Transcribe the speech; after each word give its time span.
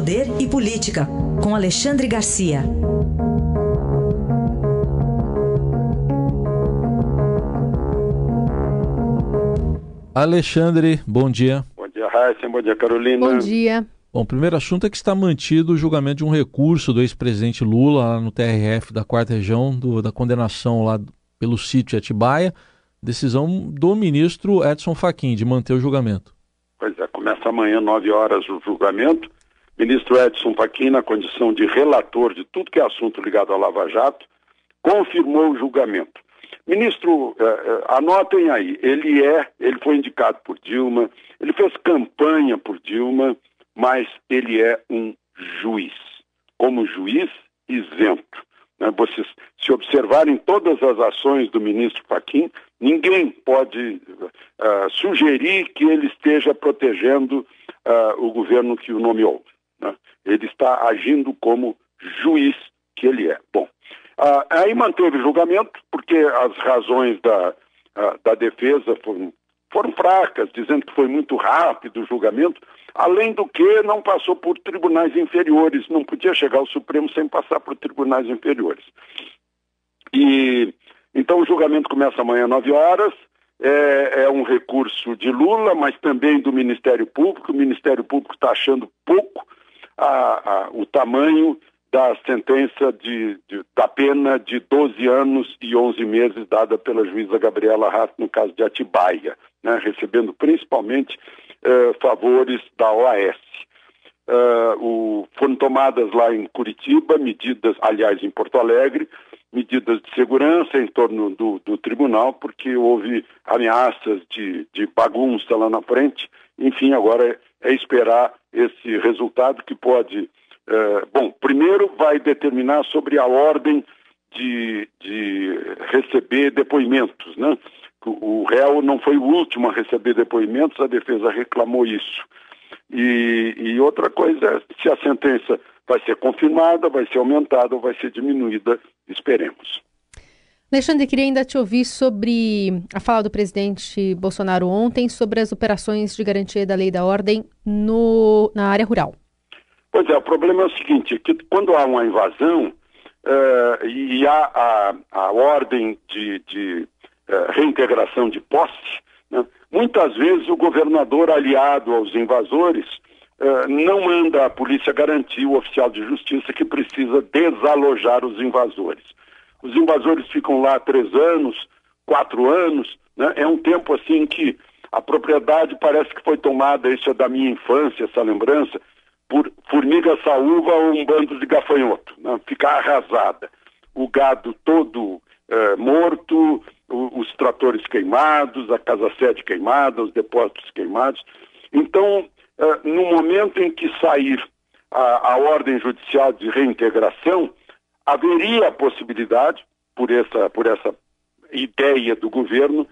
Poder 0.00 0.40
e 0.40 0.48
Política, 0.48 1.06
com 1.42 1.54
Alexandre 1.54 2.08
Garcia. 2.08 2.62
Alexandre, 10.14 11.00
bom 11.06 11.30
dia. 11.30 11.66
Bom 11.76 11.86
dia, 11.88 12.08
Raíssa. 12.08 12.48
Bom 12.48 12.62
dia, 12.62 12.74
Carolina. 12.74 13.28
Bom 13.28 13.36
dia. 13.36 13.86
Bom, 14.10 14.22
o 14.22 14.24
primeiro 14.24 14.56
assunto 14.56 14.86
é 14.86 14.90
que 14.90 14.96
está 14.96 15.14
mantido 15.14 15.74
o 15.74 15.76
julgamento 15.76 16.16
de 16.16 16.24
um 16.24 16.30
recurso 16.30 16.94
do 16.94 17.02
ex-presidente 17.02 17.62
Lula 17.62 18.02
lá 18.02 18.20
no 18.22 18.30
TRF 18.30 18.94
da 18.94 19.04
quarta 19.04 19.34
região, 19.34 19.78
do, 19.78 20.00
da 20.00 20.10
condenação 20.10 20.82
lá 20.82 20.98
pelo 21.38 21.58
sítio 21.58 21.98
Atibaia, 21.98 22.54
decisão 23.02 23.70
do 23.70 23.94
ministro 23.94 24.64
Edson 24.64 24.94
Fachin 24.94 25.34
de 25.34 25.44
manter 25.44 25.74
o 25.74 25.80
julgamento. 25.80 26.34
Pois 26.78 26.98
é, 26.98 27.06
começa 27.08 27.50
amanhã, 27.50 27.82
9 27.82 28.10
horas, 28.10 28.48
o 28.48 28.62
julgamento. 28.64 29.28
Ministro 29.80 30.20
Edson 30.20 30.52
Fachin, 30.52 30.90
na 30.90 31.02
condição 31.02 31.54
de 31.54 31.64
relator 31.64 32.34
de 32.34 32.44
tudo 32.44 32.70
que 32.70 32.78
é 32.78 32.84
assunto 32.84 33.22
ligado 33.22 33.50
ao 33.50 33.58
Lava 33.58 33.88
Jato, 33.88 34.26
confirmou 34.82 35.52
o 35.52 35.56
julgamento. 35.56 36.20
Ministro, 36.66 37.34
eh, 37.40 37.44
eh, 37.44 37.84
anotem 37.88 38.50
aí, 38.50 38.78
ele 38.82 39.24
é, 39.24 39.48
ele 39.58 39.78
foi 39.82 39.96
indicado 39.96 40.38
por 40.44 40.58
Dilma, 40.58 41.08
ele 41.40 41.54
fez 41.54 41.72
campanha 41.82 42.58
por 42.58 42.78
Dilma, 42.78 43.34
mas 43.74 44.06
ele 44.28 44.60
é 44.60 44.78
um 44.90 45.14
juiz. 45.62 45.94
Como 46.58 46.84
juiz, 46.84 47.30
isento. 47.66 48.44
Né? 48.78 48.92
Vocês, 48.94 49.26
se 49.58 49.72
observarem 49.72 50.36
todas 50.36 50.82
as 50.82 50.98
ações 51.00 51.50
do 51.50 51.58
ministro 51.58 52.04
Fachin, 52.06 52.50
ninguém 52.78 53.30
pode 53.30 53.98
uh, 54.58 54.90
sugerir 54.90 55.70
que 55.72 55.84
ele 55.84 56.08
esteja 56.08 56.54
protegendo 56.54 57.46
o 58.18 58.30
governo 58.30 58.76
que 58.76 58.92
o 58.92 59.00
nomeou. 59.00 59.42
Né? 59.80 59.94
Ele 60.24 60.46
está 60.46 60.86
agindo 60.88 61.34
como 61.40 61.76
juiz 62.22 62.56
que 62.96 63.06
ele 63.06 63.30
é. 63.30 63.38
Bom, 63.52 63.68
uh, 64.18 64.44
aí 64.50 64.74
manteve 64.74 65.18
o 65.18 65.22
julgamento, 65.22 65.80
porque 65.90 66.16
as 66.16 66.56
razões 66.58 67.20
da, 67.20 67.54
da 68.24 68.34
defesa 68.34 68.96
foram, 69.04 69.32
foram 69.72 69.92
fracas, 69.92 70.50
dizendo 70.52 70.86
que 70.86 70.94
foi 70.94 71.08
muito 71.08 71.36
rápido 71.36 72.00
o 72.00 72.06
julgamento, 72.06 72.60
Além 72.94 73.32
do 73.32 73.46
que, 73.46 73.82
não 73.82 74.02
passou 74.02 74.34
por 74.34 74.58
tribunais 74.58 75.16
inferiores, 75.16 75.88
não 75.88 76.04
podia 76.04 76.34
chegar 76.34 76.58
ao 76.58 76.66
Supremo 76.66 77.10
sem 77.12 77.28
passar 77.28 77.60
por 77.60 77.76
tribunais 77.76 78.26
inferiores. 78.26 78.84
E 80.12 80.74
então 81.14 81.40
o 81.40 81.46
julgamento 81.46 81.88
começa 81.88 82.20
amanhã 82.20 82.44
às 82.44 82.50
9 82.50 82.72
horas. 82.72 83.14
É, 83.62 84.22
é, 84.22 84.30
um 84.30 84.42
recurso 84.42 85.14
de 85.16 85.30
Lula, 85.30 85.74
mas 85.74 85.94
também 86.00 86.40
do 86.40 86.50
Ministério 86.50 87.06
Público. 87.06 87.52
O 87.52 87.54
Ministério 87.54 88.02
Público 88.02 88.34
está 88.34 88.50
achando 88.52 88.90
pouco 89.04 89.46
a, 90.00 90.42
a, 90.44 90.70
o 90.72 90.86
tamanho 90.86 91.58
da 91.92 92.16
sentença 92.24 92.92
de, 92.92 93.38
de, 93.48 93.64
da 93.76 93.88
pena 93.88 94.38
de 94.38 94.60
12 94.60 95.06
anos 95.08 95.56
e 95.60 95.74
11 95.74 96.04
meses 96.04 96.46
dada 96.48 96.78
pela 96.78 97.04
juíza 97.04 97.38
Gabriela 97.38 97.88
Haas 97.88 98.10
no 98.16 98.28
caso 98.28 98.52
de 98.52 98.62
Atibaia, 98.62 99.36
né, 99.62 99.80
recebendo 99.82 100.32
principalmente 100.32 101.18
eh, 101.62 101.92
favores 102.00 102.60
da 102.78 102.90
OAS. 102.92 103.36
Uh, 104.28 104.78
o, 104.78 105.28
foram 105.36 105.56
tomadas 105.56 106.12
lá 106.12 106.32
em 106.32 106.46
Curitiba 106.46 107.18
medidas, 107.18 107.76
aliás, 107.82 108.22
em 108.22 108.30
Porto 108.30 108.58
Alegre, 108.58 109.08
medidas 109.52 110.00
de 110.00 110.14
segurança 110.14 110.78
em 110.78 110.86
torno 110.86 111.30
do, 111.30 111.60
do 111.64 111.76
tribunal, 111.76 112.32
porque 112.34 112.76
houve 112.76 113.24
ameaças 113.44 114.22
de, 114.30 114.68
de, 114.72 114.86
bagunça 114.86 115.56
lá 115.56 115.68
na 115.68 115.82
frente. 115.82 116.30
Enfim, 116.58 116.92
agora 116.92 117.40
é, 117.62 117.70
é 117.70 117.74
esperar 117.74 118.32
esse 118.52 118.98
resultado 118.98 119.62
que 119.64 119.74
pode. 119.74 120.28
Uh, 120.68 121.06
bom, 121.12 121.30
primeiro 121.40 121.92
vai 121.96 122.18
determinar 122.18 122.84
sobre 122.84 123.18
a 123.18 123.26
ordem 123.26 123.84
de, 124.34 124.88
de 125.00 125.58
receber 125.90 126.50
depoimentos, 126.50 127.36
né? 127.36 127.56
O 128.06 128.44
réu 128.44 128.80
não 128.80 128.98
foi 128.98 129.18
o 129.18 129.22
último 129.22 129.68
a 129.68 129.72
receber 129.72 130.14
depoimentos, 130.14 130.80
a 130.80 130.86
defesa 130.86 131.30
reclamou 131.30 131.84
isso. 131.84 132.24
E, 132.90 133.54
e 133.58 133.80
outra 133.80 134.08
coisa 134.08 134.46
é 134.46 134.82
se 134.82 134.88
a 134.88 134.96
sentença 134.96 135.60
vai 135.86 136.00
ser 136.00 136.16
confirmada, 136.16 136.88
vai 136.88 137.06
ser 137.06 137.18
aumentada 137.18 137.74
ou 137.74 137.80
vai 137.80 137.94
ser 137.94 138.10
diminuída, 138.10 138.80
esperemos. 139.08 139.82
Alexandre, 140.72 141.06
queria 141.06 141.24
ainda 141.24 141.44
te 141.44 141.58
ouvir 141.58 141.84
sobre 141.84 142.84
a 142.94 143.00
fala 143.00 143.24
do 143.24 143.30
presidente 143.30 144.14
Bolsonaro 144.14 144.68
ontem 144.68 145.08
sobre 145.08 145.40
as 145.40 145.50
operações 145.50 146.14
de 146.14 146.22
garantia 146.22 146.64
da 146.64 146.76
lei 146.76 146.92
da 146.92 147.04
ordem 147.04 147.44
no, 147.66 148.52
na 148.54 148.68
área 148.68 148.86
rural. 148.86 149.14
Pois 149.90 150.08
é, 150.08 150.16
o 150.16 150.22
problema 150.22 150.62
é 150.62 150.66
o 150.66 150.76
seguinte, 150.76 151.18
que 151.18 151.34
quando 151.50 151.74
há 151.74 151.84
uma 151.84 152.04
invasão 152.04 152.68
uh, 152.68 153.84
e 153.84 154.24
há 154.24 154.50
a, 154.54 154.94
a 155.10 155.32
ordem 155.32 155.98
de, 156.08 156.38
de 156.46 156.88
eh, 157.30 157.46
reintegração 157.50 158.28
de 158.28 158.40
posse, 158.40 159.00
né? 159.30 159.44
muitas 159.70 160.16
vezes 160.16 160.48
o 160.48 160.56
governador 160.56 161.30
aliado 161.30 161.92
aos 161.92 162.12
invasores 162.14 162.86
eh, 163.38 163.66
não 163.68 164.02
manda 164.02 164.46
a 164.46 164.50
polícia 164.50 164.92
garantir 164.92 165.46
o 165.46 165.56
oficial 165.56 165.90
de 165.90 166.04
justiça 166.04 166.52
que 166.52 166.64
precisa 166.64 167.22
desalojar 167.32 168.24
os 168.24 168.40
invasores. 168.40 169.04
Os 169.62 169.74
invasores 169.76 170.26
ficam 170.28 170.60
lá 170.60 170.78
três 170.80 171.12
anos, 171.14 171.68
quatro 172.06 172.48
anos, 172.48 172.98
né? 173.16 173.32
é 173.36 173.46
um 173.46 173.58
tempo 173.58 173.94
assim 173.94 174.26
que 174.26 174.58
a 174.92 175.00
propriedade 175.00 175.76
parece 175.80 176.14
que 176.14 176.24
foi 176.24 176.36
tomada, 176.36 176.92
isso 176.92 177.10
é 177.10 177.14
da 177.14 177.28
minha 177.28 177.50
infância, 177.50 178.04
essa 178.04 178.22
lembrança, 178.22 178.80
por 179.28 179.50
formiga 179.70 180.18
saúva 180.24 180.74
ou 180.74 180.92
um 180.92 181.04
bando 181.04 181.38
de 181.38 181.46
gafanhoto, 181.46 182.14
né? 182.18 182.40
ficar 182.46 182.78
arrasada. 182.78 183.48
O 183.94 184.08
gado 184.08 184.54
todo 184.64 185.20
eh, 185.48 185.76
morto, 185.76 186.62
os 186.88 187.32
tratores 187.34 187.86
queimados, 187.86 188.70
a 188.70 188.78
casa 188.78 189.10
sede 189.18 189.42
queimada, 189.42 190.02
os 190.02 190.12
depósitos 190.12 190.70
queimados. 190.72 191.22
Então, 191.72 192.28
uh, 192.58 192.88
no 192.88 193.04
momento 193.06 193.60
em 193.60 193.70
que 193.70 193.88
sair 194.00 194.42
a, 194.90 195.32
a, 195.32 195.36
ordem 195.38 195.78
judicial 195.78 196.32
de 196.32 196.48
reintegração, 196.50 197.50
haveria 198.12 198.68
a 198.68 198.72
possibilidade, 198.72 199.64
por 199.94 200.10
essa, 200.10 200.50
por 200.50 200.66
essa 200.66 200.94
ideia 201.52 202.14
do 202.16 202.30
governo, 202.30 202.86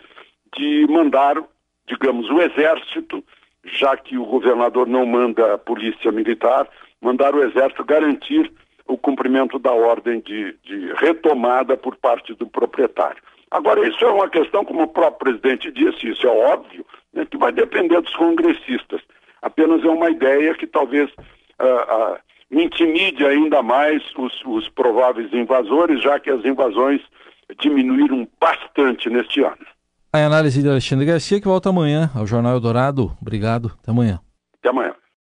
de 0.56 0.86
mandar, 0.88 1.42
digamos, 1.86 2.28
o 2.30 2.40
exército, 2.40 3.24
já 3.64 3.96
que 3.96 4.16
o 4.16 4.24
governador 4.24 4.86
não 4.86 5.04
manda 5.06 5.54
a 5.54 5.58
polícia 5.58 6.10
militar, 6.10 6.68
mandar 7.00 7.34
o 7.34 7.42
exército 7.42 7.84
garantir 7.84 8.50
o 8.86 8.96
cumprimento 8.96 9.58
da 9.58 9.72
ordem 9.72 10.20
de, 10.20 10.56
de 10.64 10.92
retomada 10.94 11.76
por 11.76 11.96
parte 11.96 12.34
do 12.34 12.46
proprietário. 12.46 13.22
Agora, 13.50 13.86
isso 13.86 14.04
é 14.04 14.10
uma 14.10 14.28
questão, 14.28 14.64
como 14.64 14.82
o 14.82 14.88
próprio 14.88 15.32
presidente 15.32 15.70
disse, 15.70 16.08
isso 16.08 16.26
é 16.26 16.30
óbvio, 16.30 16.84
né, 17.12 17.26
que 17.30 17.36
vai 17.36 17.52
depender 17.52 18.00
dos 18.00 18.14
congressistas. 18.14 19.00
Apenas 19.40 19.84
é 19.84 19.88
uma 19.88 20.10
ideia 20.10 20.54
que 20.54 20.66
talvez 20.66 21.10
uh, 21.10 22.14
uh, 22.14 22.18
intimide 22.50 23.24
ainda 23.24 23.62
mais 23.62 24.02
os, 24.16 24.32
os 24.44 24.68
prováveis 24.70 25.32
invasores, 25.32 26.02
já 26.02 26.18
que 26.18 26.30
as 26.30 26.44
invasões 26.44 27.00
diminuíram 27.60 28.28
bastante 28.40 29.08
neste 29.08 29.42
ano. 29.42 29.66
A 30.12 30.24
análise 30.24 30.62
de 30.62 30.68
Alexandre 30.68 31.04
Garcia, 31.04 31.40
que 31.40 31.46
volta 31.46 31.68
amanhã 31.68 32.10
ao 32.14 32.26
Jornal 32.26 32.54
Eldorado. 32.54 33.12
Obrigado. 33.20 33.72
Até 33.82 33.90
amanhã. 33.90 34.20
Até 34.58 34.70
amanhã. 34.70 34.94